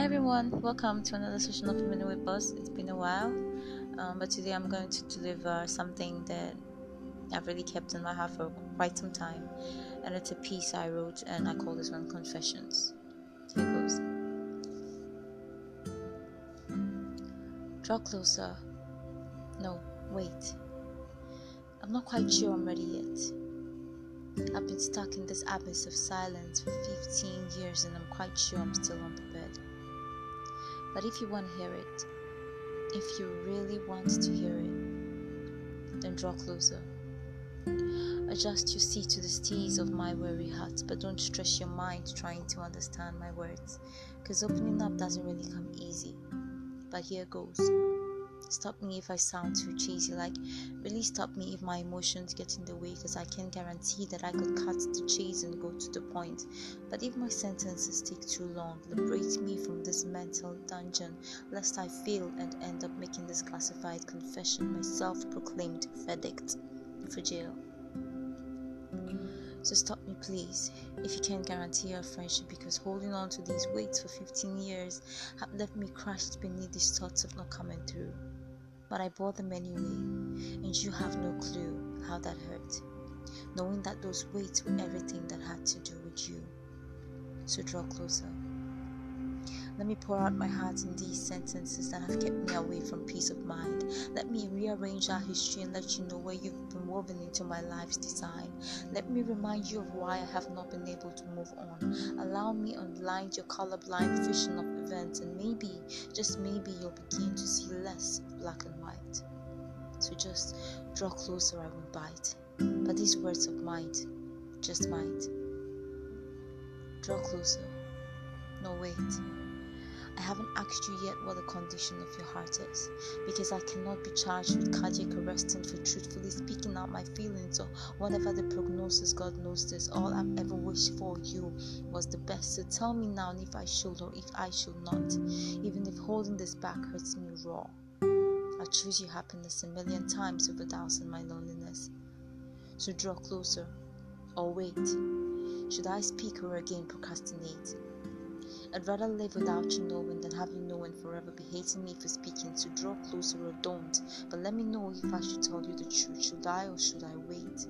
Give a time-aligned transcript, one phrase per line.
[0.00, 2.52] everyone, welcome to another session of Minute with Boz.
[2.52, 3.28] It's been a while,
[3.98, 6.54] um, but today I'm going to deliver something that
[7.32, 9.48] I've really kept in my heart for quite some time,
[10.02, 12.94] and it's a piece I wrote, and I call this one Confessions.
[13.54, 14.00] Here goes.
[17.82, 18.56] Draw closer.
[19.60, 19.78] No,
[20.10, 20.54] wait.
[21.82, 24.56] I'm not quite sure I'm ready yet.
[24.56, 28.58] I've been stuck in this abyss of silence for 15 years and I'm quite sure
[28.58, 29.58] I'm still unprepared.
[30.94, 32.04] But if you want to hear it,
[32.94, 36.82] if you really want to hear it, then draw closer.
[38.28, 42.14] Adjust your seat to the steeze of my weary heart, but don't stress your mind
[42.16, 43.78] trying to understand my words,
[44.22, 46.16] because opening up doesn't really come easy.
[46.90, 47.58] But here goes.
[48.52, 50.34] Stop me if I sound too cheesy, like
[50.82, 54.24] really stop me if my emotions get in the way because I can guarantee that
[54.24, 56.44] I could cut the chase and go to the point.
[56.90, 61.16] But if my sentences take too long, liberate me from this mental dungeon,
[61.50, 66.58] lest I fail and end up making this classified confession my self proclaimed verdict
[67.08, 67.56] for jail.
[69.62, 73.66] So stop me, please, if you can't guarantee our friendship, because holding on to these
[73.72, 75.00] weights for 15 years
[75.40, 78.12] have left me crushed beneath these thoughts of not coming through
[78.92, 82.82] but I bought them anyway, and you have no clue how that hurt,
[83.56, 86.42] knowing that those weights were everything that had to do with you.
[87.46, 88.28] So draw closer.
[89.78, 93.06] Let me pour out my heart in these sentences that have kept me away from
[93.06, 93.84] peace of mind.
[94.14, 97.62] Let me rearrange our history and let you know where you've been woven into my
[97.62, 98.52] life's design.
[98.92, 102.18] Let me remind you of why I have not been able to move on.
[102.20, 105.80] Allow me to unblind your colorblind vision of events, and maybe,
[106.14, 109.22] just maybe, you'll begin to see less black and white.
[110.00, 110.54] So just
[110.94, 112.34] draw closer, I won't bite.
[112.58, 113.92] But these words of mine
[114.60, 115.26] just might.
[117.00, 117.64] Draw closer.
[118.62, 118.94] No, wait.
[120.18, 122.90] I haven't asked you yet what the condition of your heart is
[123.26, 127.60] because I cannot be charged with cardiac arrest and for truthfully speaking out my feelings
[127.60, 127.68] or
[127.98, 129.12] whatever the prognosis.
[129.12, 129.88] God knows this.
[129.88, 131.52] All I've ever wished for you
[131.90, 132.56] was the best.
[132.56, 135.12] So tell me now if I should or if I should not,
[135.64, 137.66] even if holding this back hurts me raw.
[138.02, 141.90] I choose your happiness a million times over dousing my loneliness.
[142.76, 143.66] So draw closer
[144.36, 144.86] or wait.
[145.72, 147.76] Should I speak or again procrastinate?
[148.74, 150.72] I'd rather live without you knowing than have you know
[151.02, 152.56] forever be hating me for speaking.
[152.56, 154.00] So draw closer or don't.
[154.30, 156.24] But let me know if I should tell you the truth.
[156.24, 157.66] Should I or should I wait?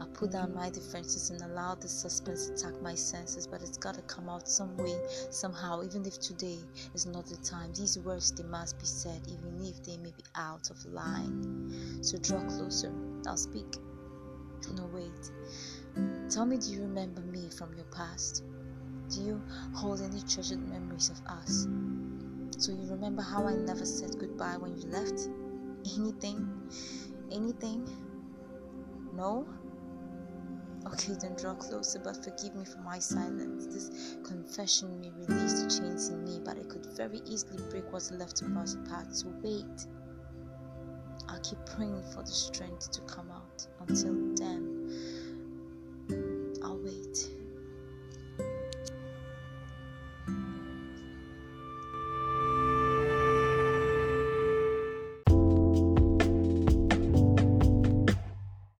[0.00, 3.76] I put down my defenses and allow the suspense to attack my senses, but it's
[3.76, 4.96] gotta come out some way,
[5.30, 6.58] somehow, even if today
[6.94, 7.72] is not the time.
[7.74, 12.02] These words they must be said, even if they may be out of line.
[12.02, 12.92] So draw closer,
[13.26, 13.76] I'll speak.
[14.74, 15.32] No wait.
[16.30, 18.44] Tell me, do you remember me from your past?
[19.10, 19.42] Do you
[19.74, 21.66] hold any treasured memories of us?
[22.58, 25.28] So you remember how I never said goodbye when you left?
[25.98, 26.70] Anything?
[27.30, 27.88] Anything?
[29.14, 29.46] No?
[30.86, 33.66] Okay, then draw closer, but forgive me for my silence.
[33.66, 38.10] This confession may release the chains in me, but it could very easily break what's
[38.10, 39.14] left of us apart.
[39.14, 39.86] So wait.
[41.28, 43.66] I'll keep praying for the strength to come out.
[43.80, 44.77] Until then.